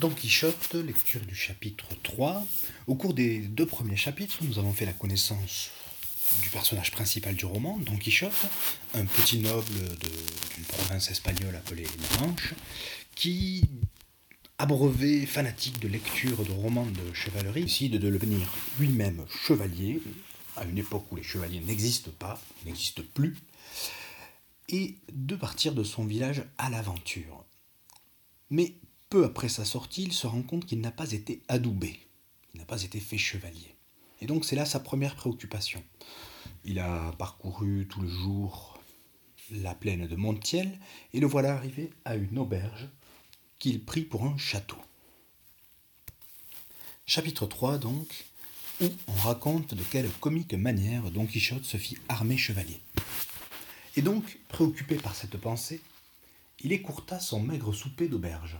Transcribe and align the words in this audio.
Don 0.00 0.08
Quichotte, 0.08 0.72
lecture 0.72 1.20
du 1.26 1.34
chapitre 1.34 1.86
3. 2.02 2.46
Au 2.86 2.94
cours 2.94 3.12
des 3.12 3.40
deux 3.40 3.66
premiers 3.66 3.98
chapitres, 3.98 4.38
nous 4.40 4.58
avons 4.58 4.72
fait 4.72 4.86
la 4.86 4.94
connaissance 4.94 5.68
du 6.40 6.48
personnage 6.48 6.90
principal 6.90 7.34
du 7.34 7.44
roman, 7.44 7.76
Don 7.76 7.98
Quichotte, 7.98 8.46
un 8.94 9.04
petit 9.04 9.40
noble 9.40 9.74
d'une 9.74 10.64
province 10.64 11.10
espagnole 11.10 11.54
appelée 11.54 11.84
La 11.84 12.20
Manche, 12.26 12.54
qui, 13.14 13.68
abreuvé, 14.56 15.26
fanatique 15.26 15.78
de 15.80 15.88
lecture 15.88 16.46
de 16.46 16.52
romans 16.52 16.86
de 16.86 17.12
chevalerie, 17.12 17.64
décide 17.64 17.98
de 17.98 18.10
devenir 18.10 18.48
lui-même 18.78 19.26
chevalier, 19.28 20.00
à 20.56 20.64
une 20.64 20.78
époque 20.78 21.12
où 21.12 21.16
les 21.16 21.22
chevaliers 21.22 21.60
n'existent 21.60 22.12
pas, 22.18 22.40
n'existent 22.64 23.02
plus, 23.12 23.36
et 24.70 24.96
de 25.12 25.36
partir 25.36 25.74
de 25.74 25.84
son 25.84 26.06
village 26.06 26.42
à 26.56 26.70
l'aventure. 26.70 27.44
Mais 28.48 28.76
peu 29.10 29.24
après 29.24 29.48
sa 29.48 29.64
sortie, 29.64 30.04
il 30.04 30.12
se 30.12 30.26
rend 30.26 30.42
compte 30.42 30.64
qu'il 30.64 30.80
n'a 30.80 30.92
pas 30.92 31.12
été 31.12 31.42
adoubé, 31.48 31.98
il 32.54 32.60
n'a 32.60 32.64
pas 32.64 32.82
été 32.82 33.00
fait 33.00 33.18
chevalier. 33.18 33.74
Et 34.20 34.26
donc 34.26 34.44
c'est 34.44 34.56
là 34.56 34.64
sa 34.64 34.80
première 34.80 35.16
préoccupation. 35.16 35.82
Il 36.64 36.78
a 36.78 37.12
parcouru 37.18 37.86
tout 37.88 38.00
le 38.00 38.08
jour 38.08 38.80
la 39.50 39.74
plaine 39.74 40.06
de 40.06 40.16
Montiel 40.16 40.78
et 41.12 41.20
le 41.20 41.26
voilà 41.26 41.54
arrivé 41.54 41.90
à 42.04 42.14
une 42.14 42.38
auberge 42.38 42.88
qu'il 43.58 43.84
prit 43.84 44.02
pour 44.02 44.24
un 44.24 44.38
château. 44.38 44.78
Chapitre 47.04 47.46
3 47.46 47.78
donc, 47.78 48.24
où 48.80 48.86
on 49.08 49.12
raconte 49.12 49.74
de 49.74 49.82
quelle 49.82 50.08
comique 50.20 50.54
manière 50.54 51.10
Don 51.10 51.26
Quichotte 51.26 51.64
se 51.64 51.76
fit 51.76 51.98
armer 52.08 52.36
chevalier. 52.36 52.80
Et 53.96 54.02
donc, 54.02 54.38
préoccupé 54.48 54.94
par 54.94 55.16
cette 55.16 55.36
pensée, 55.36 55.80
il 56.60 56.70
écourta 56.70 57.18
son 57.18 57.40
maigre 57.40 57.74
souper 57.74 58.06
d'auberge. 58.06 58.56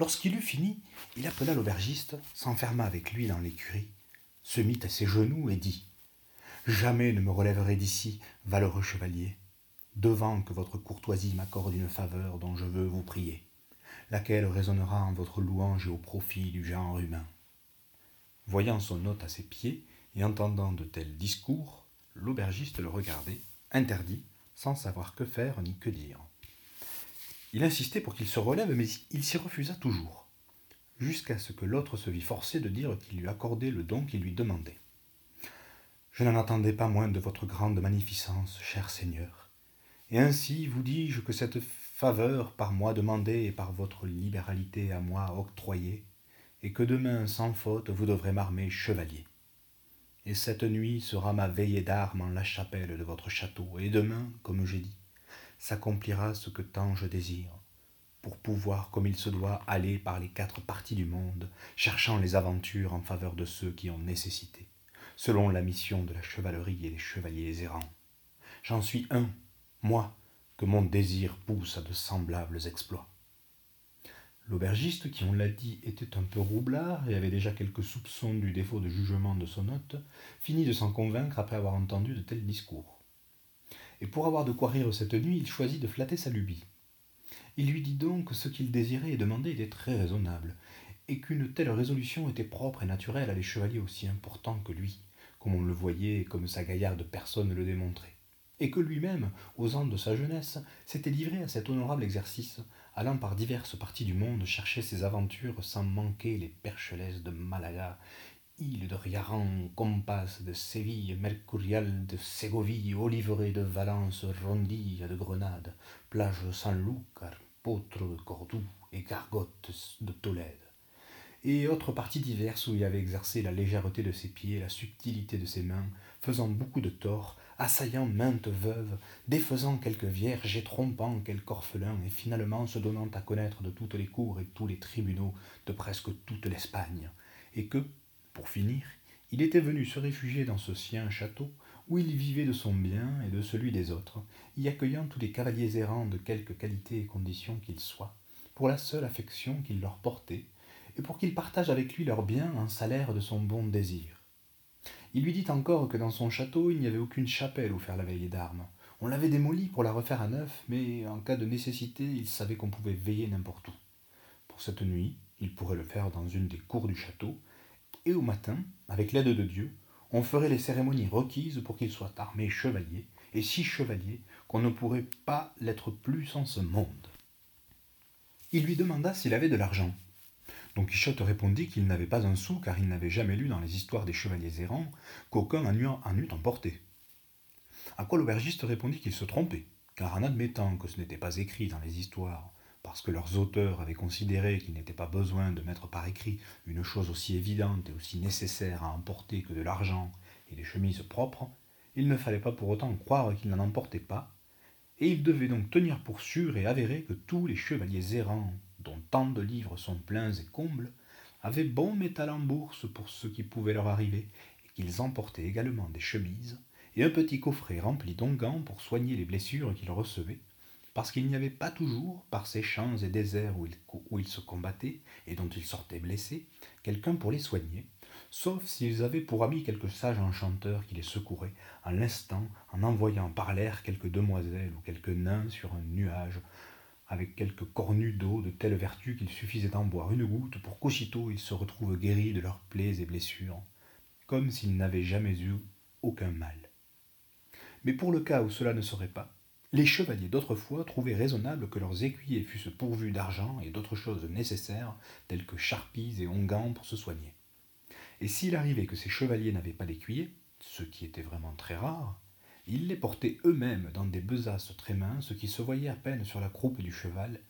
Lorsqu'il 0.00 0.34
eut 0.34 0.40
fini, 0.40 0.80
il 1.18 1.26
appela 1.26 1.52
l'aubergiste, 1.52 2.16
s'enferma 2.32 2.84
avec 2.84 3.12
lui 3.12 3.26
dans 3.26 3.38
l'écurie, 3.38 3.90
se 4.42 4.62
mit 4.62 4.80
à 4.82 4.88
ses 4.88 5.04
genoux 5.04 5.50
et 5.50 5.56
dit 5.56 5.84
Jamais 6.66 7.12
ne 7.12 7.20
me 7.20 7.30
relèverai 7.30 7.76
d'ici, 7.76 8.18
valeureux 8.46 8.80
chevalier, 8.80 9.36
devant 9.96 10.40
que 10.40 10.54
votre 10.54 10.78
courtoisie 10.78 11.34
m'accorde 11.34 11.74
une 11.74 11.90
faveur 11.90 12.38
dont 12.38 12.56
je 12.56 12.64
veux 12.64 12.86
vous 12.86 13.02
prier, 13.02 13.44
laquelle 14.10 14.46
résonnera 14.46 15.02
en 15.02 15.12
votre 15.12 15.42
louange 15.42 15.86
et 15.86 15.90
au 15.90 15.98
profit 15.98 16.50
du 16.50 16.64
genre 16.64 16.98
humain. 16.98 17.26
Voyant 18.46 18.80
son 18.80 19.04
hôte 19.04 19.22
à 19.22 19.28
ses 19.28 19.42
pieds 19.42 19.86
et 20.14 20.24
entendant 20.24 20.72
de 20.72 20.84
tels 20.84 21.18
discours, 21.18 21.84
l'aubergiste 22.14 22.78
le 22.78 22.88
regardait, 22.88 23.42
interdit, 23.70 24.24
sans 24.54 24.74
savoir 24.74 25.14
que 25.14 25.26
faire 25.26 25.60
ni 25.60 25.76
que 25.76 25.90
dire. 25.90 26.29
Il 27.52 27.64
insistait 27.64 28.00
pour 28.00 28.14
qu'il 28.14 28.28
se 28.28 28.38
relève, 28.38 28.72
mais 28.74 28.86
il 29.10 29.24
s'y 29.24 29.36
refusa 29.36 29.74
toujours, 29.74 30.28
jusqu'à 30.98 31.38
ce 31.38 31.52
que 31.52 31.64
l'autre 31.64 31.96
se 31.96 32.10
vit 32.10 32.20
forcé 32.20 32.60
de 32.60 32.68
dire 32.68 32.96
qu'il 32.98 33.18
lui 33.18 33.28
accordait 33.28 33.70
le 33.70 33.82
don 33.82 34.04
qu'il 34.04 34.20
lui 34.20 34.32
demandait. 34.32 34.78
Je 36.12 36.24
n'en 36.24 36.38
attendais 36.38 36.72
pas 36.72 36.88
moins 36.88 37.08
de 37.08 37.18
votre 37.18 37.46
grande 37.46 37.80
magnificence, 37.80 38.58
cher 38.62 38.90
Seigneur. 38.90 39.50
Et 40.10 40.18
ainsi 40.18 40.66
vous 40.66 40.82
dis-je 40.82 41.20
que 41.20 41.32
cette 41.32 41.60
faveur 41.60 42.52
par 42.52 42.72
moi 42.72 42.94
demandée 42.94 43.44
et 43.44 43.52
par 43.52 43.72
votre 43.72 44.06
libéralité 44.06 44.92
à 44.92 45.00
moi 45.00 45.38
octroyée, 45.38 46.04
et 46.62 46.72
que 46.72 46.82
demain, 46.82 47.26
sans 47.26 47.52
faute, 47.52 47.90
vous 47.90 48.06
devrez 48.06 48.32
m'armer 48.32 48.70
chevalier. 48.70 49.24
Et 50.26 50.34
cette 50.34 50.62
nuit 50.62 51.00
sera 51.00 51.32
ma 51.32 51.48
veillée 51.48 51.82
d'armes 51.82 52.20
en 52.20 52.28
la 52.28 52.44
chapelle 52.44 52.98
de 52.98 53.04
votre 53.04 53.30
château, 53.30 53.78
et 53.78 53.88
demain, 53.88 54.30
comme 54.42 54.66
j'ai 54.66 54.80
dit, 54.80 54.99
s'accomplira 55.60 56.34
ce 56.34 56.48
que 56.48 56.62
tant 56.62 56.96
je 56.96 57.06
désire, 57.06 57.50
pour 58.22 58.38
pouvoir, 58.38 58.90
comme 58.90 59.06
il 59.06 59.14
se 59.14 59.28
doit, 59.28 59.62
aller 59.66 59.98
par 59.98 60.18
les 60.18 60.30
quatre 60.30 60.62
parties 60.62 60.94
du 60.94 61.04
monde, 61.04 61.50
cherchant 61.76 62.18
les 62.18 62.34
aventures 62.34 62.94
en 62.94 63.02
faveur 63.02 63.34
de 63.34 63.44
ceux 63.44 63.70
qui 63.70 63.90
ont 63.90 63.98
nécessité, 63.98 64.66
selon 65.16 65.50
la 65.50 65.60
mission 65.60 66.02
de 66.02 66.14
la 66.14 66.22
chevalerie 66.22 66.86
et 66.86 66.90
des 66.90 66.98
chevaliers 66.98 67.62
errants. 67.62 67.92
J'en 68.62 68.80
suis 68.80 69.06
un, 69.10 69.28
moi, 69.82 70.16
que 70.56 70.64
mon 70.64 70.82
désir 70.82 71.36
pousse 71.36 71.76
à 71.76 71.82
de 71.82 71.92
semblables 71.92 72.66
exploits. 72.66 73.08
L'aubergiste, 74.48 75.10
qui 75.10 75.24
on 75.24 75.34
l'a 75.34 75.48
dit 75.48 75.78
était 75.82 76.16
un 76.16 76.22
peu 76.22 76.40
roublard 76.40 77.08
et 77.08 77.14
avait 77.14 77.30
déjà 77.30 77.52
quelques 77.52 77.84
soupçons 77.84 78.32
du 78.34 78.52
défaut 78.52 78.80
de 78.80 78.88
jugement 78.88 79.34
de 79.34 79.46
son 79.46 79.68
hôte, 79.68 79.96
finit 80.40 80.64
de 80.64 80.72
s'en 80.72 80.90
convaincre 80.90 81.38
après 81.38 81.56
avoir 81.56 81.74
entendu 81.74 82.14
de 82.14 82.22
tels 82.22 82.44
discours 82.44 82.99
et 84.00 84.06
pour 84.06 84.26
avoir 84.26 84.44
de 84.44 84.52
quoi 84.52 84.70
rire 84.70 84.92
cette 84.94 85.14
nuit, 85.14 85.38
il 85.38 85.46
choisit 85.46 85.80
de 85.80 85.86
flatter 85.86 86.16
sa 86.16 86.30
lubie. 86.30 86.64
Il 87.56 87.70
lui 87.70 87.82
dit 87.82 87.94
donc 87.94 88.26
que 88.26 88.34
ce 88.34 88.48
qu'il 88.48 88.70
désirait 88.70 89.12
et 89.12 89.16
demandait 89.16 89.52
était 89.52 89.68
très 89.68 89.96
raisonnable, 89.96 90.56
et 91.08 91.20
qu'une 91.20 91.52
telle 91.52 91.70
résolution 91.70 92.28
était 92.28 92.44
propre 92.44 92.82
et 92.82 92.86
naturelle 92.86 93.30
à 93.30 93.34
des 93.34 93.42
chevaliers 93.42 93.80
aussi 93.80 94.06
importants 94.06 94.60
que 94.64 94.72
lui, 94.72 95.00
comme 95.38 95.54
on 95.54 95.62
le 95.62 95.72
voyait 95.72 96.20
et 96.20 96.24
comme 96.24 96.46
sa 96.46 96.64
gaillarde 96.64 97.02
personne 97.02 97.52
le 97.52 97.64
démontrait, 97.64 98.16
et 98.60 98.70
que 98.70 98.80
lui-même, 98.80 99.30
aux 99.56 99.74
ans 99.74 99.86
de 99.86 99.96
sa 99.96 100.14
jeunesse, 100.14 100.58
s'était 100.86 101.10
livré 101.10 101.42
à 101.42 101.48
cet 101.48 101.68
honorable 101.68 102.04
exercice, 102.04 102.60
allant 102.94 103.16
par 103.16 103.34
diverses 103.34 103.76
parties 103.76 104.04
du 104.04 104.14
monde 104.14 104.44
chercher 104.44 104.82
ses 104.82 105.04
aventures 105.04 105.64
sans 105.64 105.82
manquer 105.82 106.36
les 106.36 106.48
perchelaises 106.48 107.22
de 107.22 107.30
Malaga 107.30 107.98
île 108.60 108.88
de 108.88 108.94
Riaran, 108.94 109.70
Compas 109.74 110.40
de 110.42 110.52
Séville, 110.52 111.16
Mercurial 111.18 112.04
de 112.06 112.18
Ségovie, 112.18 112.94
Oliveret 112.94 113.52
de 113.52 113.62
Valence, 113.62 114.26
Rondilla 114.44 115.08
de 115.08 115.16
Grenade, 115.16 115.72
plage 116.10 116.44
de 116.46 116.52
Saint-Lucar, 116.52 117.40
Potre 117.62 118.06
de 118.06 118.20
Cordoue 118.22 118.62
et 118.92 119.02
Gargotte 119.02 119.70
de 120.02 120.12
Tolède. 120.12 120.44
Et 121.42 121.68
autres 121.68 121.92
parties 121.92 122.20
diverses 122.20 122.66
où 122.66 122.74
il 122.74 122.84
avait 122.84 122.98
exercé 122.98 123.40
la 123.40 123.50
légèreté 123.50 124.02
de 124.02 124.12
ses 124.12 124.28
pieds, 124.28 124.60
la 124.60 124.68
subtilité 124.68 125.38
de 125.38 125.46
ses 125.46 125.62
mains, 125.62 125.86
faisant 126.20 126.48
beaucoup 126.48 126.82
de 126.82 126.90
tort, 126.90 127.38
assaillant 127.58 128.04
maintes 128.04 128.48
veuves, 128.48 128.98
défaisant 129.26 129.78
quelques 129.78 130.04
vierges 130.04 130.58
et 130.58 130.64
trompant 130.64 131.20
quelques 131.20 131.50
orphelins, 131.50 131.98
et 132.04 132.10
finalement 132.10 132.66
se 132.66 132.78
donnant 132.78 133.08
à 133.14 133.22
connaître 133.22 133.62
de 133.62 133.70
toutes 133.70 133.94
les 133.94 134.06
cours 134.06 134.38
et 134.38 134.46
tous 134.52 134.66
les 134.66 134.78
tribunaux 134.78 135.32
de 135.66 135.72
presque 135.72 136.10
toute 136.26 136.44
l'Espagne, 136.44 137.08
et 137.54 137.66
que, 137.66 137.82
pour 138.40 138.48
finir, 138.48 138.86
il 139.32 139.42
était 139.42 139.60
venu 139.60 139.84
se 139.84 139.98
réfugier 139.98 140.46
dans 140.46 140.56
ce 140.56 140.72
sien 140.72 141.10
château, 141.10 141.50
où 141.90 141.98
il 141.98 142.16
vivait 142.16 142.46
de 142.46 142.54
son 142.54 142.72
bien 142.72 143.06
et 143.26 143.28
de 143.28 143.42
celui 143.42 143.70
des 143.70 143.92
autres, 143.92 144.24
y 144.56 144.66
accueillant 144.66 145.04
tous 145.04 145.20
les 145.20 145.30
cavaliers 145.30 145.76
errants 145.76 146.06
de 146.06 146.16
quelque 146.16 146.54
qualité 146.54 147.00
et 147.00 147.04
condition 147.04 147.56
qu'ils 147.56 147.80
soient, 147.80 148.16
pour 148.54 148.66
la 148.66 148.78
seule 148.78 149.04
affection 149.04 149.60
qu'il 149.60 149.82
leur 149.82 149.98
portait, 149.98 150.46
et 150.96 151.02
pour 151.02 151.18
qu'ils 151.18 151.34
partagent 151.34 151.68
avec 151.68 151.98
lui 151.98 152.06
leurs 152.06 152.22
biens 152.22 152.50
en 152.56 152.66
salaire 152.66 153.12
de 153.12 153.20
son 153.20 153.42
bon 153.42 153.66
désir. 153.66 154.22
Il 155.12 155.24
lui 155.24 155.34
dit 155.34 155.50
encore 155.50 155.90
que 155.90 155.98
dans 155.98 156.10
son 156.10 156.30
château 156.30 156.70
il 156.70 156.80
n'y 156.80 156.86
avait 156.86 156.96
aucune 156.96 157.28
chapelle 157.28 157.72
où 157.72 157.78
faire 157.78 157.98
la 157.98 158.04
veille 158.04 158.30
d'armes. 158.30 158.64
On 159.02 159.08
l'avait 159.08 159.28
démolie 159.28 159.66
pour 159.66 159.84
la 159.84 159.92
refaire 159.92 160.22
à 160.22 160.28
neuf, 160.28 160.64
mais 160.70 161.06
en 161.06 161.20
cas 161.20 161.36
de 161.36 161.44
nécessité, 161.44 162.04
il 162.04 162.26
savait 162.26 162.56
qu'on 162.56 162.70
pouvait 162.70 162.94
veiller 162.94 163.26
n'importe 163.26 163.68
où. 163.68 163.74
Pour 164.48 164.62
cette 164.62 164.80
nuit, 164.80 165.18
il 165.40 165.54
pourrait 165.54 165.76
le 165.76 165.84
faire 165.84 166.10
dans 166.10 166.26
une 166.26 166.48
des 166.48 166.56
cours 166.56 166.88
du 166.88 166.96
château, 166.96 167.36
et 168.06 168.14
au 168.14 168.22
matin, 168.22 168.56
avec 168.88 169.12
l'aide 169.12 169.28
de 169.28 169.44
Dieu, 169.44 169.76
on 170.12 170.22
ferait 170.22 170.48
les 170.48 170.58
cérémonies 170.58 171.08
requises 171.08 171.62
pour 171.62 171.76
qu'il 171.76 171.90
soit 171.90 172.18
armé 172.18 172.50
chevalier, 172.50 173.06
et 173.32 173.42
si 173.42 173.62
chevalier 173.62 174.22
qu'on 174.48 174.60
ne 174.60 174.70
pourrait 174.70 175.06
pas 175.24 175.54
l'être 175.60 175.90
plus 175.90 176.34
en 176.34 176.44
ce 176.44 176.60
monde. 176.60 177.06
Il 178.52 178.64
lui 178.64 178.74
demanda 178.74 179.14
s'il 179.14 179.34
avait 179.34 179.48
de 179.48 179.56
l'argent. 179.56 179.94
Don 180.74 180.84
Quichotte 180.84 181.20
répondit 181.20 181.68
qu'il 181.68 181.86
n'avait 181.86 182.06
pas 182.06 182.26
un 182.26 182.34
sou, 182.34 182.58
car 182.58 182.78
il 182.78 182.88
n'avait 182.88 183.10
jamais 183.10 183.36
lu 183.36 183.48
dans 183.48 183.60
les 183.60 183.76
histoires 183.76 184.04
des 184.04 184.12
chevaliers 184.12 184.60
errants 184.60 184.90
qu'aucun 185.30 185.64
en 185.64 185.76
eût 186.18 186.28
emporté. 186.30 186.80
À 187.96 188.04
quoi 188.04 188.18
l'aubergiste 188.18 188.62
répondit 188.62 188.98
qu'il 188.98 189.12
se 189.12 189.24
trompait, 189.24 189.66
car 189.94 190.16
en 190.16 190.22
admettant 190.22 190.76
que 190.76 190.88
ce 190.88 190.98
n'était 190.98 191.16
pas 191.16 191.36
écrit 191.36 191.68
dans 191.68 191.78
les 191.80 192.00
histoires 192.00 192.52
parce 192.82 193.02
que 193.02 193.10
leurs 193.10 193.38
auteurs 193.38 193.80
avaient 193.80 193.94
considéré 193.94 194.58
qu'il 194.58 194.74
n'était 194.74 194.92
pas 194.92 195.06
besoin 195.06 195.52
de 195.52 195.62
mettre 195.62 195.88
par 195.88 196.06
écrit 196.06 196.40
une 196.66 196.82
chose 196.82 197.10
aussi 197.10 197.36
évidente 197.36 197.88
et 197.88 197.92
aussi 197.92 198.18
nécessaire 198.18 198.82
à 198.84 198.92
emporter 198.92 199.42
que 199.42 199.52
de 199.52 199.62
l'argent 199.62 200.10
et 200.50 200.56
des 200.56 200.64
chemises 200.64 201.02
propres, 201.02 201.50
il 201.96 202.08
ne 202.08 202.16
fallait 202.16 202.40
pas 202.40 202.52
pour 202.52 202.68
autant 202.68 202.94
croire 202.94 203.34
qu'il 203.36 203.50
n'en 203.50 203.58
emportait 203.58 204.00
pas, 204.00 204.34
et 204.98 205.08
il 205.08 205.22
devait 205.22 205.48
donc 205.48 205.70
tenir 205.70 206.02
pour 206.02 206.20
sûr 206.20 206.56
et 206.56 206.66
avéré 206.66 207.02
que 207.02 207.12
tous 207.12 207.46
les 207.46 207.56
chevaliers 207.56 208.16
errants, 208.16 208.52
dont 208.78 209.00
tant 209.10 209.28
de 209.28 209.40
livres 209.40 209.76
sont 209.76 209.96
pleins 209.96 210.32
et 210.32 210.44
combles, 210.46 210.92
avaient 211.42 211.64
bon 211.64 211.94
métal 211.94 212.30
en 212.30 212.38
bourse 212.38 212.86
pour 212.92 213.08
ce 213.08 213.26
qui 213.26 213.42
pouvait 213.42 213.72
leur 213.72 213.88
arriver, 213.88 214.28
et 214.64 214.68
qu'ils 214.74 215.00
emportaient 215.00 215.46
également 215.46 215.88
des 215.88 216.00
chemises, 216.00 216.58
et 216.96 217.04
un 217.04 217.10
petit 217.10 217.40
coffret 217.40 217.80
rempli 217.80 218.14
d'onguents 218.14 218.62
pour 218.62 218.80
soigner 218.80 219.16
les 219.16 219.24
blessures 219.24 219.74
qu'ils 219.74 219.90
recevaient, 219.90 220.40
parce 221.00 221.12
qu'il 221.12 221.26
n'y 221.28 221.34
avait 221.34 221.48
pas 221.48 221.70
toujours, 221.70 222.26
par 222.30 222.46
ces 222.46 222.60
champs 222.60 222.98
et 222.98 223.08
déserts 223.08 223.54
où 224.10 224.18
ils, 224.18 224.28
se 224.28 224.42
combattaient 224.42 225.00
et 225.26 225.34
dont 225.34 225.48
ils 225.48 225.64
sortaient 225.64 225.98
blessés, 225.98 226.46
quelqu'un 226.82 227.14
pour 227.14 227.32
les 227.32 227.38
soigner, 227.38 227.86
sauf 228.28 228.66
s'ils 228.66 229.02
avaient 229.02 229.22
pour 229.22 229.42
ami 229.42 229.62
quelque 229.62 229.88
sage 229.88 230.18
enchanteur 230.18 230.84
qui 230.84 230.94
les 230.94 231.00
secourait 231.00 231.54
en 231.86 231.92
l'instant 231.92 232.46
en 232.74 232.82
envoyant 232.82 233.30
par 233.30 233.54
l'air 233.54 233.82
quelques 233.82 234.10
demoiselles 234.10 234.74
ou 234.76 234.82
quelques 234.82 235.08
nains 235.08 235.48
sur 235.48 235.72
un 235.72 235.80
nuage, 235.80 236.38
avec 237.08 237.34
quelques 237.34 237.72
cornues 237.72 238.12
d'eau 238.12 238.42
de 238.42 238.50
telle 238.50 238.74
vertu 238.74 239.16
qu'il 239.16 239.30
suffisait 239.30 239.70
d'en 239.70 239.86
boire 239.86 240.12
une 240.12 240.26
goutte 240.26 240.60
pour 240.60 240.78
qu'aussitôt 240.80 241.30
ils 241.30 241.38
se 241.38 241.54
retrouvent 241.54 241.96
guéris 241.96 242.34
de 242.34 242.42
leurs 242.42 242.60
plaies 242.68 243.00
et 243.00 243.06
blessures, 243.06 243.62
comme 244.26 244.50
s'ils 244.50 244.76
n'avaient 244.76 245.02
jamais 245.02 245.40
eu 245.40 245.54
aucun 246.02 246.30
mal. 246.30 246.58
Mais 247.84 247.94
pour 247.94 248.12
le 248.12 248.20
cas 248.20 248.42
où 248.42 248.50
cela 248.50 248.74
ne 248.74 248.82
serait 248.82 249.08
pas, 249.08 249.34
les 249.72 249.86
chevaliers 249.86 250.28
d'autrefois 250.28 250.84
trouvaient 250.84 251.14
raisonnable 251.14 251.68
que 251.68 251.78
leurs 251.78 252.02
écuyers 252.02 252.42
fussent 252.42 252.74
pourvus 252.76 253.12
d'argent 253.12 253.60
et 253.60 253.70
d'autres 253.70 253.94
choses 253.94 254.24
nécessaires, 254.24 254.96
telles 255.28 255.46
que 255.46 255.56
charpies 255.56 256.16
et 256.20 256.26
onguents 256.26 256.72
pour 256.72 256.84
se 256.84 256.96
soigner. 256.96 257.34
Et 258.20 258.26
s'il 258.26 258.56
arrivait 258.56 258.86
que 258.86 258.96
ces 258.96 259.08
chevaliers 259.08 259.52
n'avaient 259.52 259.72
pas 259.72 259.86
d'écuyer, 259.86 260.34
ce 260.58 260.82
qui 260.82 261.04
était 261.04 261.22
vraiment 261.22 261.54
très 261.54 261.76
rare, 261.76 262.20
ils 262.66 262.88
les 262.88 262.96
portaient 262.96 263.38
eux-mêmes 263.44 263.90
dans 263.94 264.04
des 264.04 264.20
besaces 264.20 264.76
très 264.76 264.94
minces 264.94 265.34
qui 265.38 265.48
se 265.48 265.62
voyaient 265.62 265.88
à 265.88 265.94
peine 265.94 266.24
sur 266.24 266.40
la 266.40 266.48
croupe 266.48 266.80
du 266.82 266.92
cheval, 266.92 267.40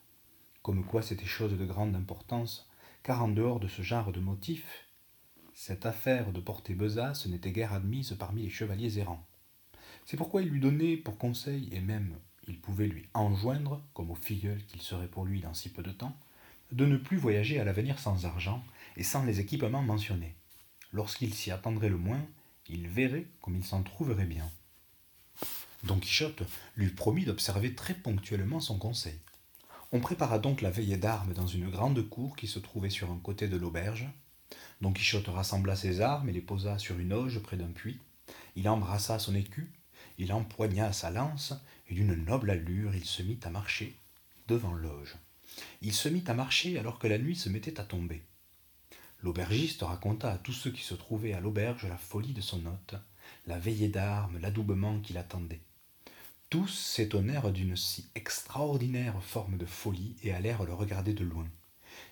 comme 0.61 0.85
quoi 0.85 1.01
c'était 1.01 1.25
chose 1.25 1.57
de 1.57 1.65
grande 1.65 1.95
importance, 1.95 2.69
car 3.03 3.23
en 3.23 3.29
dehors 3.29 3.59
de 3.59 3.67
ce 3.67 3.81
genre 3.81 4.11
de 4.11 4.19
motif, 4.19 4.85
cette 5.53 5.85
affaire 5.85 6.31
de 6.31 6.39
porter 6.39 6.75
besace 6.75 7.25
n'était 7.25 7.51
guère 7.51 7.73
admise 7.73 8.15
parmi 8.17 8.43
les 8.43 8.49
chevaliers 8.49 8.99
errants. 8.99 9.27
C'est 10.05 10.17
pourquoi 10.17 10.41
il 10.41 10.49
lui 10.49 10.59
donnait 10.59 10.97
pour 10.97 11.17
conseil, 11.17 11.69
et 11.71 11.79
même 11.79 12.15
il 12.47 12.59
pouvait 12.59 12.87
lui 12.87 13.07
enjoindre, 13.13 13.81
comme 13.93 14.11
au 14.11 14.15
filleul 14.15 14.63
qu'il 14.65 14.81
serait 14.81 15.07
pour 15.07 15.25
lui 15.25 15.41
dans 15.41 15.53
si 15.53 15.69
peu 15.69 15.83
de 15.83 15.91
temps, 15.91 16.17
de 16.71 16.85
ne 16.85 16.97
plus 16.97 17.17
voyager 17.17 17.59
à 17.59 17.63
l'avenir 17.63 17.99
sans 17.99 18.25
argent 18.25 18.63
et 18.97 19.03
sans 19.03 19.23
les 19.23 19.39
équipements 19.39 19.81
mentionnés. 19.81 20.35
Lorsqu'il 20.91 21.33
s'y 21.33 21.51
attendrait 21.51 21.89
le 21.89 21.97
moins, 21.97 22.25
il 22.67 22.87
verrait 22.87 23.27
comme 23.41 23.55
il 23.55 23.63
s'en 23.63 23.83
trouverait 23.83 24.25
bien. 24.25 24.49
Don 25.83 25.99
Quichotte 25.99 26.43
lui 26.75 26.89
promit 26.89 27.25
d'observer 27.25 27.73
très 27.73 27.93
ponctuellement 27.93 28.59
son 28.59 28.77
conseil. 28.77 29.19
On 29.91 29.99
prépara 29.99 30.39
donc 30.39 30.61
la 30.61 30.69
veillée 30.69 30.97
d'armes 30.97 31.33
dans 31.33 31.47
une 31.47 31.69
grande 31.69 32.07
cour 32.07 32.35
qui 32.35 32.47
se 32.47 32.59
trouvait 32.59 32.89
sur 32.89 33.11
un 33.11 33.17
côté 33.17 33.47
de 33.47 33.57
l'auberge. 33.57 34.07
Don 34.81 34.93
Quichotte 34.93 35.27
rassembla 35.27 35.75
ses 35.75 36.01
armes 36.01 36.29
et 36.29 36.33
les 36.33 36.41
posa 36.41 36.77
sur 36.77 36.99
une 36.99 37.13
auge 37.13 37.39
près 37.39 37.57
d'un 37.57 37.71
puits. 37.71 37.99
Il 38.55 38.69
embrassa 38.69 39.19
son 39.19 39.35
écu, 39.35 39.71
il 40.17 40.33
empoigna 40.33 40.93
sa 40.93 41.09
lance, 41.09 41.53
et 41.89 41.93
d'une 41.93 42.15
noble 42.15 42.49
allure 42.49 42.95
il 42.95 43.05
se 43.05 43.21
mit 43.21 43.39
à 43.43 43.49
marcher 43.49 43.95
devant 44.47 44.73
l'auge. 44.73 45.15
Il 45.81 45.93
se 45.93 46.09
mit 46.09 46.23
à 46.27 46.33
marcher 46.33 46.77
alors 46.79 46.99
que 46.99 47.07
la 47.07 47.17
nuit 47.17 47.35
se 47.35 47.49
mettait 47.49 47.79
à 47.79 47.83
tomber. 47.83 48.23
L'aubergiste 49.21 49.83
raconta 49.83 50.31
à 50.31 50.37
tous 50.37 50.53
ceux 50.53 50.71
qui 50.71 50.81
se 50.81 50.95
trouvaient 50.95 51.33
à 51.33 51.39
l'auberge 51.39 51.85
la 51.85 51.97
folie 51.97 52.33
de 52.33 52.41
son 52.41 52.65
hôte, 52.65 52.95
la 53.45 53.59
veillée 53.59 53.89
d'armes, 53.89 54.39
l'adoubement 54.39 54.99
qui 54.99 55.13
l'attendait. 55.13 55.61
Tous 56.49 56.67
s'étonnèrent 56.67 57.51
d'une 57.51 57.77
si 57.77 58.09
extraordinaire 58.15 59.21
forme 59.23 59.57
de 59.57 59.65
folie 59.65 60.15
et 60.23 60.33
allèrent 60.33 60.63
le 60.63 60.73
regarder 60.73 61.13
de 61.13 61.23
loin. 61.23 61.47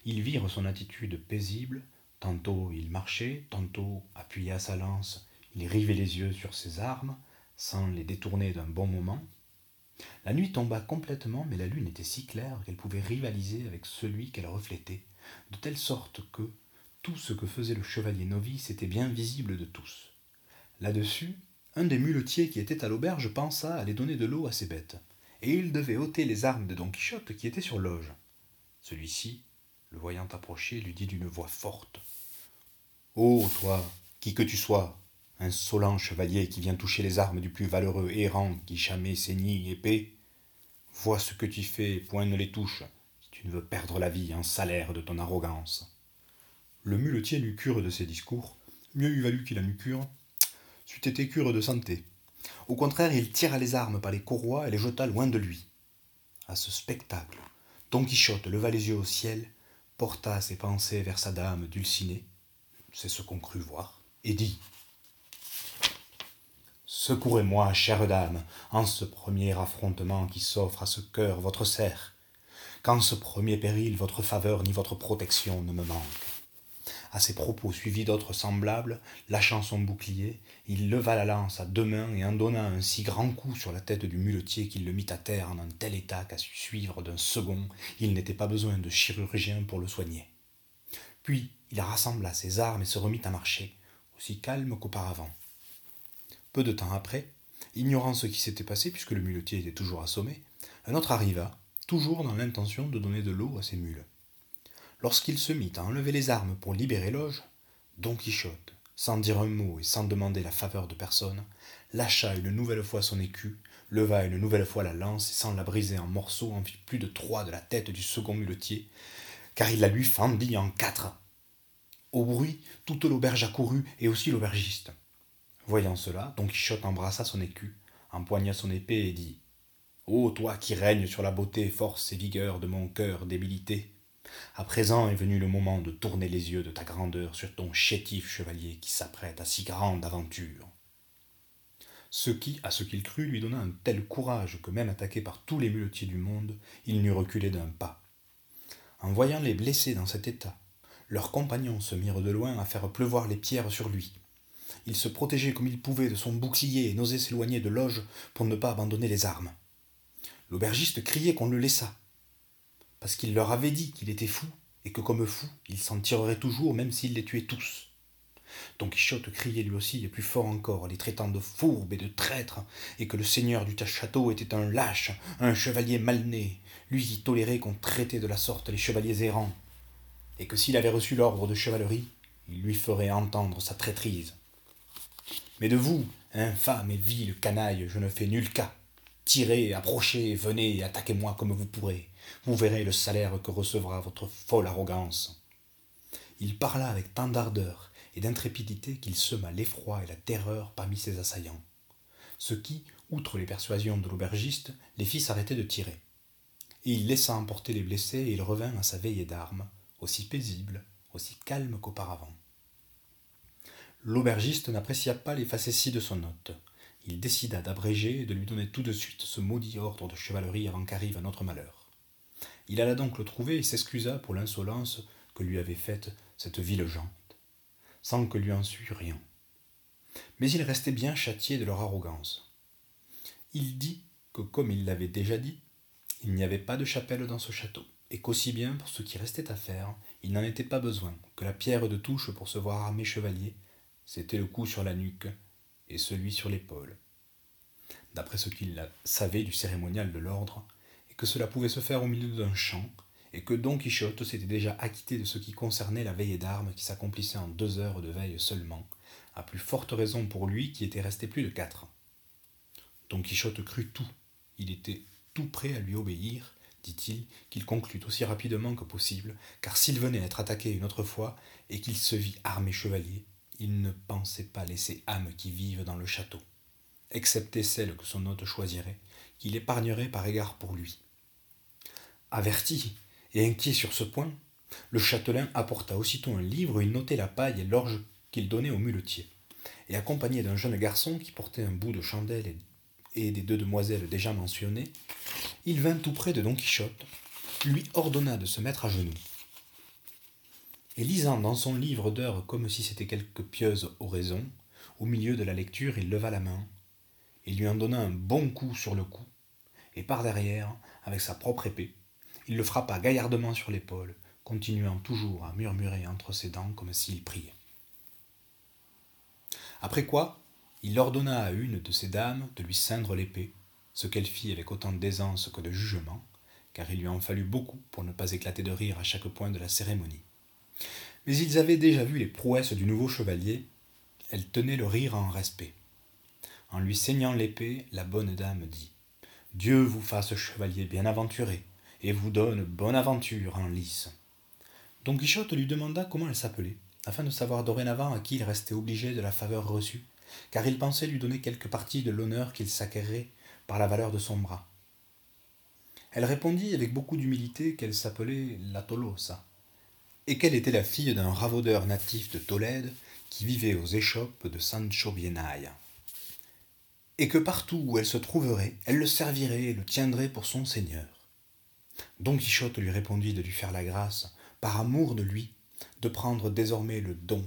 Ils 0.06 0.22
virent 0.22 0.50
son 0.50 0.66
attitude 0.66 1.20
paisible, 1.20 1.82
tantôt 2.20 2.72
il 2.72 2.90
marchait, 2.90 3.46
tantôt, 3.50 4.04
appuyé 4.16 4.52
à 4.52 4.60
sa 4.60 4.76
lance, 4.76 5.28
il 5.56 5.68
rivait 5.68 5.94
les 5.94 6.20
yeux 6.20 6.32
sur 6.32 6.54
ses 6.54 6.80
armes, 6.80 7.18
sans 7.60 7.88
les 7.88 8.06
détourner 8.06 8.54
d'un 8.54 8.66
bon 8.66 8.88
moment. 8.88 9.22
La 10.24 10.34
nuit 10.34 10.54
tomba 10.54 10.80
complètement, 10.80 11.46
mais 11.50 11.58
la 11.58 11.68
lune 11.68 11.90
était 11.90 12.06
si 12.06 12.26
claire 12.26 12.58
qu'elle 12.66 12.78
pouvait 12.78 13.02
rivaliser 13.02 13.68
avec 13.68 13.86
celui 13.86 14.32
qu'elle 14.32 14.48
reflétait, 14.48 15.04
de 15.52 15.58
telle 15.58 15.78
sorte 15.78 16.22
que 16.32 16.50
tout 17.02 17.18
ce 17.18 17.34
que 17.34 17.46
faisait 17.46 17.76
le 17.76 17.84
chevalier 17.84 18.24
novice 18.24 18.70
était 18.70 18.88
bien 18.88 19.10
visible 19.10 19.58
de 19.58 19.66
tous. 19.66 20.14
Là-dessus, 20.80 21.36
un 21.76 21.84
des 21.84 22.00
muletiers 22.00 22.50
qui 22.50 22.62
était 22.62 22.86
à 22.86 22.88
l'auberge 22.88 23.34
pensa 23.34 23.76
à 23.76 23.82
aller 23.82 23.94
donner 23.94 24.16
de 24.16 24.26
l'eau 24.26 24.48
à 24.48 24.54
ses 24.54 24.68
bêtes, 24.68 24.96
et 25.42 25.54
il 25.54 25.74
devait 25.74 25.98
ôter 25.98 26.24
les 26.24 26.46
armes 26.46 26.66
de 26.66 26.76
Don 26.76 26.90
Quichotte 26.90 27.36
qui 27.36 27.46
étaient 27.46 27.60
sur 27.60 27.78
loge. 27.78 28.14
Celui-ci, 28.80 29.44
le 29.90 29.98
voyant 29.98 30.30
approcher, 30.32 30.80
lui 30.80 30.94
dit 30.94 31.08
d'une 31.08 31.28
voix 31.28 31.50
forte 31.50 32.00
Ô 33.16 33.44
oh, 33.44 33.50
toi, 33.60 33.86
qui 34.22 34.34
que 34.34 34.44
tu 34.44 34.56
sois, 34.56 34.98
insolent 35.40 35.98
chevalier 35.98 36.50
qui 36.50 36.62
vient 36.62 36.76
toucher 36.76 37.04
les 37.04 37.20
armes 37.20 37.40
du 37.40 37.50
plus 37.50 37.66
valeureux 37.66 38.12
errant 38.12 38.56
qui 38.66 38.78
jamais 38.78 39.16
saignit 39.16 39.70
épée, 39.70 40.18
vois 40.94 41.20
ce 41.20 41.34
que 41.34 41.46
tu 41.46 41.64
fais, 41.64 41.98
point 41.98 42.26
ne 42.26 42.36
les 42.36 42.52
touche, 42.52 42.84
si 43.22 43.30
tu 43.32 43.48
ne 43.48 43.52
veux 43.52 43.64
perdre 43.64 44.00
la 44.00 44.10
vie 44.10 44.34
en 44.34 44.44
salaire 44.44 44.94
de 44.94 45.02
ton 45.02 45.18
arrogance. 45.18 45.98
Le 46.84 46.98
muletier 46.98 47.40
n'eut 47.40 47.56
cure 47.56 47.82
de 47.82 47.90
ces 47.90 48.06
discours, 48.06 48.58
mieux 48.96 49.10
eût 49.10 49.22
valu 49.22 49.44
qu'il 49.44 49.60
en 49.60 49.64
eût 49.64 49.78
cure, 49.78 50.08
c'eût 50.86 51.08
été 51.08 51.30
cure 51.30 51.54
de 51.54 51.62
santé. 51.62 52.04
Au 52.68 52.76
contraire, 52.76 53.14
il 53.14 53.32
tira 53.32 53.58
les 53.58 53.76
armes 53.76 54.02
par 54.02 54.12
les 54.12 54.22
courroies 54.22 54.68
et 54.68 54.72
les 54.72 54.78
jeta 54.78 55.06
loin 55.06 55.28
de 55.28 55.38
lui. 55.38 55.68
À 56.48 56.56
ce 56.56 56.72
spectacle, 56.72 57.38
Don 57.92 58.06
Quichotte 58.06 58.48
leva 58.48 58.70
les 58.70 58.90
yeux 58.90 58.98
au 58.98 59.04
ciel, 59.04 59.48
porta 59.98 60.42
ses 60.42 60.56
pensées 60.56 61.02
vers 61.02 61.20
sa 61.20 61.32
dame 61.32 61.68
Dulcinée, 61.68 62.26
c'est 62.94 63.10
ce 63.10 63.22
qu'on 63.22 63.40
crut 63.40 63.62
voir, 63.62 64.02
et 64.24 64.34
dit 64.34 64.60
Secourez-moi, 67.02 67.72
chère 67.72 68.06
dame, 68.08 68.44
en 68.72 68.86
ce 68.86 69.06
premier 69.06 69.58
affrontement 69.58 70.28
qui 70.28 70.42
s'offre 70.42 70.84
à 70.84 70.86
ce 70.86 71.00
cœur 71.00 71.40
votre 71.40 71.64
serre, 71.64 72.14
qu'en 72.84 73.00
ce 73.00 73.16
premier 73.16 73.56
péril 73.56 73.96
votre 73.96 74.22
faveur 74.22 74.64
ni 74.64 74.74
votre 74.74 74.96
protection 74.96 75.62
ne 75.62 75.72
me 75.72 75.86
manquent. 75.86 76.26
À 77.14 77.22
ces 77.22 77.36
propos 77.36 77.72
suivis 77.72 78.04
d'autres 78.04 78.34
semblables, 78.34 79.00
lâchant 79.30 79.62
son 79.62 79.80
bouclier, 79.80 80.42
il 80.68 80.90
leva 80.90 81.16
la 81.16 81.24
lance 81.24 81.62
à 81.62 81.66
deux 81.66 81.86
mains 81.86 82.14
et 82.18 82.26
en 82.26 82.34
donna 82.34 82.66
un 82.66 82.82
si 82.82 83.04
grand 83.04 83.30
coup 83.30 83.56
sur 83.56 83.72
la 83.72 83.80
tête 83.80 84.04
du 84.04 84.18
muletier 84.18 84.68
qu'il 84.68 84.84
le 84.84 84.92
mit 84.92 85.06
à 85.08 85.18
terre 85.18 85.50
en 85.50 85.58
un 85.58 85.70
tel 85.80 85.96
état 85.96 86.26
qu'à 86.26 86.38
suivre 86.38 87.02
d'un 87.02 87.16
second, 87.16 87.70
il 88.02 88.14
n'était 88.14 88.34
pas 88.34 88.48
besoin 88.48 88.78
de 88.78 88.90
chirurgien 88.90 89.64
pour 89.66 89.80
le 89.80 89.88
soigner. 89.88 90.28
Puis 91.24 91.50
il 91.72 91.80
rassembla 91.80 92.34
ses 92.34 92.60
armes 92.60 92.82
et 92.82 92.86
se 92.86 93.00
remit 93.00 93.22
à 93.24 93.30
marcher, 93.30 93.74
aussi 94.18 94.42
calme 94.42 94.78
qu'auparavant. 94.78 95.30
Peu 96.52 96.64
de 96.64 96.72
temps 96.72 96.92
après, 96.92 97.32
ignorant 97.76 98.14
ce 98.14 98.28
qui 98.28 98.40
s'était 98.40 98.64
passé 98.64 98.92
puisque 98.92 99.12
le 99.12 99.22
muletier 99.22 99.60
était 99.60 99.72
toujours 99.72 100.02
assommé, 100.02 100.42
un 100.86 100.96
autre 100.96 101.12
arriva, 101.12 101.60
toujours 101.88 102.24
dans 102.24 102.36
l'intention 102.36 102.88
de 102.88 102.98
donner 102.98 103.22
de 103.22 103.32
l'eau 103.32 103.58
à 103.60 103.64
ses 103.64 103.76
mules. 103.76 104.06
Lorsqu'il 105.02 105.38
se 105.38 105.54
mit 105.54 105.72
à 105.78 105.84
enlever 105.84 106.12
les 106.12 106.30
armes 106.30 106.58
pour 106.58 106.74
libérer 106.74 107.12
l'auge, 107.12 107.44
Don 107.98 108.16
Quichotte, 108.16 108.74
sans 108.96 109.18
dire 109.18 109.40
un 109.40 109.48
mot 109.48 109.80
et 109.80 109.84
sans 109.84 110.04
demander 110.04 110.42
la 110.42 110.52
faveur 110.52 110.88
de 110.88 110.96
personne, 110.96 111.44
lâcha 111.94 112.36
une 112.36 112.50
nouvelle 112.50 112.84
fois 112.84 113.02
son 113.02 113.20
écu, 113.20 113.60
leva 113.92 114.26
une 114.26 114.38
nouvelle 114.38 114.66
fois 114.66 114.84
la 114.84 114.94
lance 114.94 115.30
et 115.30 115.34
sans 115.34 115.54
la 115.54 115.64
briser 115.64 115.98
en 116.00 116.08
morceaux 116.08 116.52
en 116.52 116.64
fit 116.64 116.78
plus 116.86 117.00
de 117.00 117.08
trois 117.08 117.46
de 117.46 117.52
la 117.52 117.62
tête 117.62 117.92
du 117.92 118.02
second 118.02 118.34
muletier, 118.34 118.90
car 119.56 119.70
il 119.70 119.80
la 119.80 119.88
lui 119.88 120.04
fendit 120.04 120.58
en 120.58 120.72
quatre. 120.72 121.16
Au 122.12 122.26
bruit, 122.26 122.60
toute 122.86 123.06
l'auberge 123.06 123.44
accourut 123.44 123.86
et 124.00 124.08
aussi 124.08 124.32
l'aubergiste. 124.32 124.92
Voyant 125.70 125.96
cela, 125.96 126.34
Don 126.36 126.48
Quichotte 126.48 126.84
embrassa 126.84 127.24
son 127.24 127.42
écu, 127.42 127.78
empoigna 128.12 128.54
son 128.54 128.72
épée 128.72 129.08
et 129.08 129.14
dit 129.14 129.40
Ô 130.08 130.32
toi 130.32 130.58
qui 130.58 130.74
règnes 130.74 131.06
sur 131.06 131.22
la 131.22 131.30
beauté, 131.30 131.70
force 131.70 132.12
et 132.12 132.16
vigueur 132.16 132.60
de 132.60 132.66
mon 132.66 132.88
cœur 132.88 133.28
débilité, 133.28 133.94
à 134.56 134.64
présent 134.64 135.10
est 135.10 135.16
venu 135.16 135.38
le 135.38 135.48
moment 135.48 135.80
de 135.80 135.92
tourner 135.92 136.28
les 136.28 136.52
yeux 136.52 136.64
de 136.64 136.72
ta 136.72 136.84
grandeur 136.84 137.36
sur 137.36 137.54
ton 137.54 137.72
chétif 137.72 138.28
chevalier 138.28 138.78
qui 138.82 138.90
s'apprête 138.90 139.42
à 139.42 139.46
si 139.46 139.64
grande 139.64 140.04
aventure. 140.04 140.68
Ce 142.10 142.32
qui, 142.32 142.60
à 142.64 142.72
ce 142.72 142.84
qu'il 142.84 143.04
crut, 143.04 143.30
lui 143.30 143.40
donna 143.40 143.60
un 143.60 143.70
tel 143.84 144.08
courage 144.08 144.64
que 144.64 144.72
même 144.72 144.90
attaqué 144.90 145.22
par 145.22 145.46
tous 145.46 145.60
les 145.60 145.70
muletiers 145.70 146.08
du 146.08 146.18
monde, 146.18 146.58
il 146.88 147.04
n'eût 147.04 147.12
reculé 147.12 147.52
d'un 147.52 147.70
pas. 147.70 148.04
En 149.02 149.14
voyant 149.14 149.40
les 149.40 149.54
blessés 149.54 149.94
dans 149.94 150.08
cet 150.08 150.28
état, 150.28 150.58
leurs 151.10 151.30
compagnons 151.30 151.80
se 151.80 151.94
mirent 151.94 152.22
de 152.22 152.32
loin 152.32 152.58
à 152.58 152.66
faire 152.66 152.92
pleuvoir 152.92 153.28
les 153.28 153.38
pierres 153.38 153.70
sur 153.70 153.90
lui. 153.90 154.20
Il 154.86 154.96
se 154.96 155.08
protégeait 155.08 155.54
comme 155.54 155.68
il 155.68 155.80
pouvait 155.80 156.10
de 156.10 156.16
son 156.16 156.34
bouclier 156.34 156.90
et 156.90 156.94
n'osait 156.94 157.20
s'éloigner 157.20 157.60
de 157.60 157.70
l'oge 157.70 158.02
pour 158.34 158.46
ne 158.46 158.56
pas 158.56 158.72
abandonner 158.72 159.08
les 159.08 159.26
armes. 159.26 159.52
L'aubergiste 160.50 161.04
criait 161.04 161.36
qu'on 161.36 161.50
le 161.50 161.60
laissât, 161.60 161.94
parce 163.00 163.16
qu'il 163.16 163.34
leur 163.34 163.52
avait 163.52 163.72
dit 163.72 163.92
qu'il 163.92 164.10
était 164.10 164.28
fou, 164.28 164.48
et 164.86 164.92
que 164.92 165.02
comme 165.02 165.26
fou, 165.28 165.46
il 165.68 165.78
s'en 165.78 166.00
tirerait 166.00 166.40
toujours 166.40 166.74
même 166.74 166.92
s'il 166.92 167.14
les 167.14 167.24
tuait 167.26 167.44
tous. 167.44 167.90
Don 168.80 168.90
Quichotte 168.90 169.32
criait 169.32 169.64
lui 169.64 169.76
aussi 169.76 170.04
et 170.04 170.08
plus 170.08 170.24
fort 170.24 170.48
encore, 170.48 170.88
les 170.88 170.98
traitant 170.98 171.28
de 171.28 171.40
fourbes 171.40 171.94
et 171.94 171.98
de 171.98 172.08
traîtres, 172.08 172.62
et 172.98 173.08
que 173.08 173.18
le 173.18 173.24
seigneur 173.24 173.66
du 173.66 173.76
château 173.86 174.32
était 174.32 174.56
un 174.56 174.70
lâche, 174.70 175.12
un 175.40 175.54
chevalier 175.54 176.00
mal 176.00 176.26
né, 176.26 176.58
lui 176.90 177.06
qui 177.06 177.22
tolérait 177.22 177.60
qu'on 177.60 177.76
traitait 177.76 178.20
de 178.20 178.28
la 178.28 178.38
sorte 178.38 178.70
les 178.70 178.78
chevaliers 178.78 179.24
errants, 179.24 179.54
et 180.40 180.48
que 180.48 180.56
s'il 180.56 180.78
avait 180.78 180.90
reçu 180.90 181.16
l'ordre 181.16 181.48
de 181.48 181.54
chevalerie, 181.54 182.08
il 182.48 182.62
lui 182.62 182.74
ferait 182.74 183.12
entendre 183.12 183.62
sa 183.62 183.76
traîtrise. 183.76 184.34
Mais 185.60 185.70
de 185.70 185.76
vous, 185.76 186.06
infâme 186.34 186.92
et 186.92 186.98
vil 186.98 187.38
canaille, 187.40 187.88
je 187.88 188.00
ne 188.00 188.10
fais 188.10 188.28
nul 188.28 188.52
cas. 188.52 188.74
Tirez, 189.26 189.74
approchez, 189.74 190.36
venez, 190.36 190.82
attaquez-moi 190.84 191.36
comme 191.38 191.52
vous 191.52 191.66
pourrez. 191.66 192.10
Vous 192.46 192.56
verrez 192.56 192.84
le 192.84 192.92
salaire 192.92 193.42
que 193.42 193.52
recevra 193.52 194.00
votre 194.00 194.28
folle 194.28 194.68
arrogance. 194.68 195.44
Il 196.40 196.58
parla 196.58 196.88
avec 196.88 197.14
tant 197.14 197.28
d'ardeur 197.28 197.92
et 198.16 198.22
d'intrépidité 198.22 198.96
qu'il 198.98 199.16
sema 199.16 199.52
l'effroi 199.52 200.04
et 200.04 200.08
la 200.08 200.16
terreur 200.16 200.72
parmi 200.72 200.98
ses 200.98 201.20
assaillants. 201.20 201.62
Ce 202.38 202.54
qui, 202.54 202.84
outre 203.10 203.38
les 203.38 203.46
persuasions 203.46 203.98
de 203.98 204.08
l'aubergiste, 204.08 204.72
les 204.98 205.06
fit 205.06 205.20
s'arrêter 205.20 205.56
de 205.56 205.64
tirer. 205.64 206.00
et 206.86 206.94
il 206.94 207.08
laissa 207.08 207.36
emporter 207.36 207.74
les 207.74 207.84
blessés 207.84 208.20
et 208.20 208.32
il 208.32 208.42
revint 208.42 208.76
à 208.78 208.84
sa 208.84 208.98
veillée 208.98 209.26
d'armes, 209.26 209.68
aussi 210.00 210.26
paisible, 210.28 210.86
aussi 211.14 211.38
calme 211.46 211.78
qu'auparavant. 211.80 212.34
L'aubergiste 214.04 214.70
n'apprécia 214.70 215.14
pas 215.14 215.36
les 215.36 215.44
facéties 215.44 215.92
de 215.92 216.00
son 216.00 216.24
hôte. 216.24 216.52
Il 217.06 217.20
décida 217.20 217.62
d'abréger 217.62 218.22
et 218.22 218.26
de 218.26 218.34
lui 218.34 218.46
donner 218.46 218.70
tout 218.70 218.82
de 218.82 218.94
suite 218.94 219.22
ce 219.22 219.42
maudit 219.42 219.78
ordre 219.78 220.08
de 220.08 220.16
chevalerie 220.16 220.70
avant 220.70 220.86
qu'arrive 220.86 221.18
un 221.18 221.26
autre 221.26 221.44
malheur. 221.44 221.86
Il 222.70 222.80
alla 222.80 222.96
donc 222.96 223.18
le 223.18 223.26
trouver 223.26 223.58
et 223.58 223.64
s'excusa 223.64 224.18
pour 224.20 224.34
l'insolence 224.34 225.04
que 225.36 225.44
lui 225.44 225.58
avait 225.58 225.76
faite 225.76 226.14
cette 226.38 226.60
ville 226.60 226.88
gente, 226.88 227.38
sans 228.02 228.26
que 228.26 228.38
lui 228.38 228.54
en 228.54 228.64
sût 228.64 228.94
rien. 228.94 229.20
Mais 230.40 230.50
il 230.50 230.62
restait 230.62 230.94
bien 230.94 231.14
châtié 231.14 231.58
de 231.58 231.66
leur 231.66 231.82
arrogance. 231.82 232.54
Il 233.54 233.78
dit 233.78 234.04
que, 234.32 234.42
comme 234.42 234.72
il 234.72 234.86
l'avait 234.86 235.10
déjà 235.10 235.38
dit, 235.38 235.60
il 236.24 236.34
n'y 236.34 236.44
avait 236.44 236.58
pas 236.58 236.78
de 236.78 236.86
chapelle 236.86 237.28
dans 237.28 237.40
ce 237.40 237.52
château, 237.52 237.86
et 238.12 238.22
qu'aussi 238.22 238.54
bien 238.54 238.76
pour 238.76 238.88
ce 238.88 239.04
qui 239.04 239.18
restait 239.18 239.52
à 239.52 239.56
faire, 239.56 239.94
il 240.24 240.32
n'en 240.32 240.44
était 240.44 240.64
pas 240.64 240.80
besoin, 240.80 241.14
que 241.36 241.44
la 241.44 241.54
pierre 241.54 241.90
de 241.90 241.98
touche 241.98 242.32
pour 242.32 242.48
se 242.48 242.60
voir 242.60 242.86
armé 242.86 243.04
chevalier, 243.04 243.56
c'était 244.12 244.40
le 244.40 244.48
coup 244.48 244.66
sur 244.66 244.84
la 244.84 244.96
nuque 244.96 245.28
et 245.88 246.00
celui 246.00 246.32
sur 246.32 246.50
l'épaule. 246.50 246.98
D'après 248.16 248.40
ce 248.40 248.50
qu'il 248.50 248.90
savait 249.04 249.44
du 249.44 249.52
cérémonial 249.52 250.12
de 250.12 250.18
l'ordre, 250.18 250.66
et 251.12 251.14
que 251.14 251.28
cela 251.28 251.46
pouvait 251.46 251.70
se 251.70 251.80
faire 251.80 252.02
au 252.02 252.08
milieu 252.08 252.36
d'un 252.36 252.56
champ, 252.56 252.90
et 253.34 253.44
que 253.44 253.54
Don 253.54 253.78
Quichotte 253.78 254.24
s'était 254.24 254.48
déjà 254.48 254.76
acquitté 254.80 255.20
de 255.20 255.26
ce 255.26 255.38
qui 255.38 255.52
concernait 255.52 256.04
la 256.04 256.14
veillée 256.14 256.40
d'armes 256.40 256.74
qui 256.74 256.84
s'accomplissait 256.84 257.38
en 257.38 257.50
deux 257.50 257.78
heures 257.78 258.02
de 258.02 258.10
veille 258.10 258.40
seulement, 258.40 258.90
à 259.36 259.44
plus 259.44 259.60
forte 259.60 259.92
raison 259.92 260.26
pour 260.26 260.48
lui 260.48 260.72
qui 260.72 260.86
était 260.86 261.02
resté 261.02 261.28
plus 261.28 261.44
de 261.44 261.50
quatre. 261.50 261.86
Don 263.12 263.22
Quichotte 263.22 263.64
crut 263.64 263.94
tout, 263.94 264.10
il 264.58 264.72
était 264.72 265.04
tout 265.36 265.46
prêt 265.46 265.76
à 265.76 265.80
lui 265.80 265.94
obéir, 265.94 266.56
dit-il, 266.82 267.26
qu'il 267.52 267.64
conclut 267.64 268.02
aussi 268.08 268.26
rapidement 268.26 268.74
que 268.74 268.86
possible, 268.86 269.38
car 269.62 269.78
s'il 269.78 270.00
venait 270.00 270.18
être 270.18 270.40
attaqué 270.40 270.72
une 270.72 270.84
autre 270.84 271.04
fois, 271.04 271.38
et 271.70 271.80
qu'il 271.80 271.96
se 271.96 272.16
vit 272.16 272.40
armé 272.44 272.72
chevalier, 272.72 273.24
il 273.60 273.82
ne 273.82 273.92
pensait 273.92 274.44
pas 274.44 274.66
laisser 274.66 275.04
âme 275.06 275.34
qui 275.38 275.52
vive 275.52 275.84
dans 275.84 275.98
le 275.98 276.06
château, 276.06 276.40
excepté 277.12 277.62
celle 277.64 277.96
que 277.96 278.06
son 278.06 278.26
hôte 278.26 278.46
choisirait, 278.46 278.98
qu'il 279.38 279.56
épargnerait 279.56 280.10
par 280.10 280.26
égard 280.26 280.56
pour 280.56 280.76
lui. 280.76 281.00
Averti 282.32 282.96
et 283.34 283.46
inquiet 283.46 283.74
sur 283.74 283.94
ce 283.94 284.04
point, 284.04 284.32
le 284.92 285.00
châtelain 285.00 285.50
apporta 285.54 285.98
aussitôt 285.98 286.36
un 286.36 286.42
livre 286.42 286.78
où 286.78 286.82
il 286.82 286.92
notait 286.92 287.16
la 287.16 287.28
paille 287.28 287.62
et 287.62 287.66
l'orge 287.66 288.00
qu'il 288.32 288.48
donnait 288.48 288.70
au 288.70 288.78
muletier, 288.78 289.28
et 289.90 289.96
accompagné 289.96 290.44
d'un 290.44 290.56
jeune 290.56 290.78
garçon 290.78 291.18
qui 291.20 291.32
portait 291.32 291.64
un 291.64 291.72
bout 291.72 291.92
de 291.92 292.02
chandelle 292.02 292.56
et 293.16 293.32
des 293.32 293.42
deux 293.42 293.58
demoiselles 293.58 294.08
déjà 294.08 294.34
mentionnées, 294.34 294.88
il 295.66 295.82
vint 295.82 295.96
tout 295.96 296.14
près 296.14 296.34
de 296.34 296.42
Don 296.42 296.56
Quichotte, 296.56 297.06
lui 297.66 297.84
ordonna 297.94 298.38
de 298.38 298.46
se 298.46 298.62
mettre 298.62 298.86
à 298.86 298.90
genoux. 298.90 299.12
Et 301.00 301.06
lisant 301.06 301.40
dans 301.40 301.56
son 301.56 301.76
livre 301.76 302.12
d'heures 302.12 302.46
comme 302.46 302.68
si 302.68 302.84
c'était 302.84 303.08
quelque 303.08 303.42
pieuse 303.42 303.96
oraison, 304.02 304.46
au 305.00 305.06
milieu 305.06 305.38
de 305.38 305.46
la 305.46 305.54
lecture, 305.54 305.98
il 305.98 306.10
leva 306.10 306.30
la 306.30 306.42
main, 306.42 306.68
et 307.46 307.54
lui 307.54 307.70
en 307.70 307.76
donna 307.76 308.02
un 308.02 308.10
bon 308.10 308.50
coup 308.50 308.76
sur 308.76 308.96
le 308.96 309.06
cou, 309.06 309.24
et 309.96 310.04
par 310.04 310.24
derrière, 310.24 310.76
avec 311.06 311.22
sa 311.22 311.36
propre 311.36 311.68
épée, 311.68 311.96
il 312.50 312.58
le 312.58 312.66
frappa 312.66 313.00
gaillardement 313.00 313.54
sur 313.54 313.72
l'épaule, 313.72 314.14
continuant 314.44 315.00
toujours 315.00 315.46
à 315.46 315.54
murmurer 315.54 316.06
entre 316.06 316.34
ses 316.34 316.50
dents 316.50 316.74
comme 316.76 316.92
s'il 316.92 317.24
priait. 317.24 317.54
Après 319.80 320.06
quoi, 320.06 320.42
il 320.84 321.00
ordonna 321.00 321.46
à 321.46 321.52
une 321.52 321.80
de 321.80 321.92
ses 321.94 322.10
dames 322.10 322.50
de 322.58 322.64
lui 322.64 322.76
ceindre 322.76 323.16
l'épée, 323.16 323.54
ce 323.94 324.08
qu'elle 324.08 324.28
fit 324.28 324.52
avec 324.52 324.70
autant 324.70 324.92
d'aisance 324.92 325.48
que 325.48 325.62
de 325.62 325.72
jugement, 325.72 326.22
car 326.74 326.92
il 326.92 327.00
lui 327.00 327.08
en 327.08 327.22
fallut 327.22 327.46
beaucoup 327.46 327.80
pour 327.90 328.04
ne 328.04 328.12
pas 328.12 328.34
éclater 328.34 328.64
de 328.64 328.72
rire 328.72 329.00
à 329.00 329.04
chaque 329.04 329.30
point 329.30 329.50
de 329.50 329.60
la 329.60 329.70
cérémonie. 329.70 330.24
Mais 331.26 331.38
ils 331.38 331.58
avaient 331.58 331.78
déjà 331.78 332.04
vu 332.04 332.18
les 332.18 332.28
prouesses 332.28 332.74
du 332.74 332.86
nouveau 332.86 333.08
chevalier, 333.08 333.66
elle 334.32 334.46
tenait 334.46 334.78
le 334.78 334.86
rire 334.86 335.16
en 335.16 335.30
respect. 335.30 335.74
En 336.72 336.80
lui 336.80 336.96
saignant 336.96 337.34
l'épée, 337.34 337.86
la 337.92 338.04
bonne 338.04 338.36
dame 338.36 338.66
dit 338.68 338.92
Dieu 339.54 339.82
vous 339.82 340.02
fasse 340.02 340.36
chevalier 340.36 340.86
bien 340.86 341.06
aventuré, 341.06 341.64
et 342.02 342.12
vous 342.12 342.30
donne 342.30 342.64
bonne 342.64 342.96
aventure 342.96 343.58
en 343.58 343.68
lice. 343.68 344.10
Don 345.06 345.18
Quichotte 345.18 345.54
lui 345.54 345.66
demanda 345.66 346.06
comment 346.06 346.28
elle 346.28 346.36
s'appelait, 346.36 346.78
afin 347.06 347.24
de 347.24 347.30
savoir 347.32 347.64
dorénavant 347.64 348.14
à 348.14 348.20
qui 348.20 348.36
il 348.36 348.44
restait 348.44 348.76
obligé 348.76 349.14
de 349.14 349.22
la 349.22 349.32
faveur 349.32 349.68
reçue, 349.68 350.04
car 350.52 350.68
il 350.68 350.78
pensait 350.78 351.08
lui 351.08 351.18
donner 351.18 351.42
quelque 351.42 351.68
partie 351.68 352.04
de 352.04 352.12
l'honneur 352.12 352.54
qu'il 352.54 352.70
s'acquerrait 352.70 353.28
par 353.66 353.80
la 353.80 353.88
valeur 353.88 354.12
de 354.12 354.20
son 354.20 354.38
bras. 354.38 354.68
Elle 356.12 356.26
répondit 356.26 356.76
avec 356.76 356.94
beaucoup 356.94 357.18
d'humilité 357.18 357.76
qu'elle 357.76 357.94
s'appelait 357.94 358.58
La 358.72 358.82
Tolosa, 358.82 359.46
et 360.28 360.38
qu'elle 360.38 360.56
était 360.56 360.72
la 360.72 360.84
fille 360.84 361.14
d'un 361.14 361.32
ravaudeur 361.32 361.86
natif 361.86 362.32
de 362.32 362.40
Tolède 362.40 362.94
qui 363.30 363.46
vivait 363.46 363.76
aux 363.76 363.86
échoppes 363.86 364.48
de 364.48 364.60
Sancho 364.60 365.12
Bienaya, 365.12 365.78
et 367.18 367.28
que 367.28 367.38
partout 367.38 367.84
où 367.86 367.98
elle 367.98 368.06
se 368.06 368.18
trouverait, 368.18 368.76
elle 368.86 368.98
le 368.98 369.08
servirait 369.08 369.64
et 369.64 369.74
le 369.74 369.84
tiendrait 369.84 370.30
pour 370.30 370.46
son 370.46 370.66
seigneur. 370.66 371.06
Don 372.20 372.38
Quichotte 372.38 372.78
lui 372.78 372.92
répondit 372.92 373.34
de 373.34 373.42
lui 373.42 373.52
faire 373.52 373.72
la 373.72 373.84
grâce, 373.84 374.34
par 374.62 374.80
amour 374.80 375.16
de 375.16 375.24
lui, 375.24 375.54
de 376.02 376.10
prendre 376.10 376.50
désormais 376.50 377.02
le 377.02 377.14
don 377.14 377.46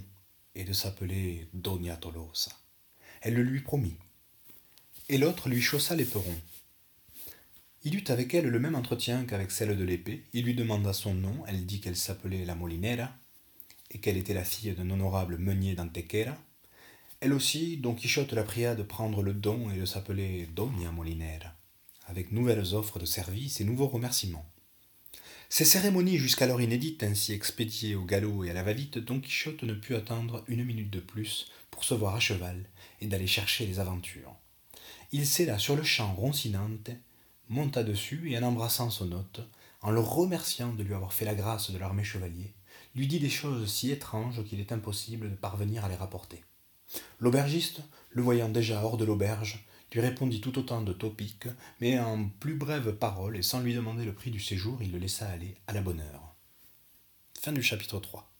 et 0.54 0.64
de 0.64 0.72
s'appeler 0.72 1.48
Doña 1.52 1.96
Tolosa. 1.96 2.52
Elle 3.20 3.34
le 3.34 3.42
lui 3.42 3.60
promit. 3.60 3.96
Et 5.08 5.18
l'autre 5.18 5.48
lui 5.48 5.60
chaussa 5.60 5.94
l'éperon. 5.94 6.34
Il 7.84 7.96
eut 7.96 8.04
avec 8.08 8.32
elle 8.34 8.46
le 8.46 8.60
même 8.60 8.76
entretien 8.76 9.24
qu'avec 9.24 9.50
celle 9.50 9.76
de 9.76 9.84
l'épée. 9.84 10.22
Il 10.32 10.44
lui 10.44 10.54
demanda 10.54 10.92
son 10.92 11.14
nom. 11.14 11.44
Elle 11.48 11.66
dit 11.66 11.80
qu'elle 11.80 11.96
s'appelait 11.96 12.44
la 12.44 12.54
Molinera 12.54 13.10
et 13.90 13.98
qu'elle 13.98 14.16
était 14.16 14.34
la 14.34 14.44
fille 14.44 14.72
d'un 14.72 14.90
honorable 14.90 15.36
meunier 15.38 15.74
d'Antequera. 15.74 16.36
Elle 17.20 17.32
aussi, 17.32 17.76
Don 17.76 17.94
Quichotte 17.94 18.32
la 18.32 18.42
pria 18.42 18.74
de 18.74 18.82
prendre 18.82 19.22
le 19.22 19.32
don 19.32 19.70
et 19.70 19.78
de 19.78 19.84
s'appeler 19.84 20.48
Doña 20.54 20.90
Molinera, 20.90 21.54
avec 22.06 22.32
nouvelles 22.32 22.74
offres 22.74 22.98
de 22.98 23.04
service 23.04 23.60
et 23.60 23.64
nouveaux 23.64 23.86
remerciements. 23.86 24.44
Ces 25.48 25.64
cérémonies 25.64 26.18
jusqu'alors 26.18 26.60
inédites 26.60 27.02
ainsi 27.02 27.32
expédiées 27.32 27.94
au 27.94 28.04
galop 28.04 28.42
et 28.42 28.50
à 28.50 28.54
la 28.54 28.62
va-vite, 28.62 28.98
Don 28.98 29.20
Quichotte 29.20 29.62
ne 29.64 29.74
put 29.74 29.94
attendre 29.94 30.44
une 30.48 30.64
minute 30.64 30.90
de 30.90 30.98
plus 30.98 31.50
pour 31.70 31.84
se 31.84 31.94
voir 31.94 32.14
à 32.14 32.20
cheval 32.20 32.64
et 33.00 33.06
d'aller 33.06 33.26
chercher 33.26 33.66
les 33.66 33.78
aventures. 33.78 34.34
Il 35.12 35.26
s'éla 35.26 35.58
sur 35.58 35.76
le 35.76 35.82
champ 35.82 36.14
roncinante, 36.14 36.90
monta 37.52 37.84
dessus 37.84 38.30
et 38.30 38.38
en 38.38 38.42
embrassant 38.42 38.90
son 38.90 39.12
hôte, 39.12 39.40
en 39.82 39.90
le 39.90 40.00
remerciant 40.00 40.72
de 40.72 40.82
lui 40.82 40.94
avoir 40.94 41.12
fait 41.12 41.26
la 41.26 41.34
grâce 41.34 41.70
de 41.70 41.78
l'armée 41.78 42.02
chevalier, 42.02 42.54
lui 42.94 43.06
dit 43.06 43.20
des 43.20 43.30
choses 43.30 43.70
si 43.70 43.90
étranges 43.90 44.42
qu'il 44.44 44.58
est 44.58 44.72
impossible 44.72 45.30
de 45.30 45.36
parvenir 45.36 45.84
à 45.84 45.88
les 45.88 45.94
rapporter. 45.94 46.42
L'aubergiste, 47.20 47.80
le 48.10 48.22
voyant 48.22 48.48
déjà 48.48 48.82
hors 48.82 48.96
de 48.96 49.04
l'auberge, 49.04 49.64
lui 49.92 50.00
répondit 50.00 50.40
tout 50.40 50.58
autant 50.58 50.80
de 50.80 50.94
topiques, 50.94 51.48
mais 51.80 51.98
en 51.98 52.28
plus 52.40 52.54
brèves 52.54 52.94
paroles, 52.94 53.36
et 53.36 53.42
sans 53.42 53.60
lui 53.60 53.74
demander 53.74 54.06
le 54.06 54.14
prix 54.14 54.30
du 54.30 54.40
séjour, 54.40 54.82
il 54.82 54.90
le 54.90 54.98
laissa 54.98 55.28
aller 55.28 55.56
à 55.66 55.74
la 55.74 55.82
bonne 55.82 56.00
heure. 56.00 56.34
Fin 57.38 57.52
du 57.52 57.62
chapitre 57.62 58.00
3. 58.00 58.31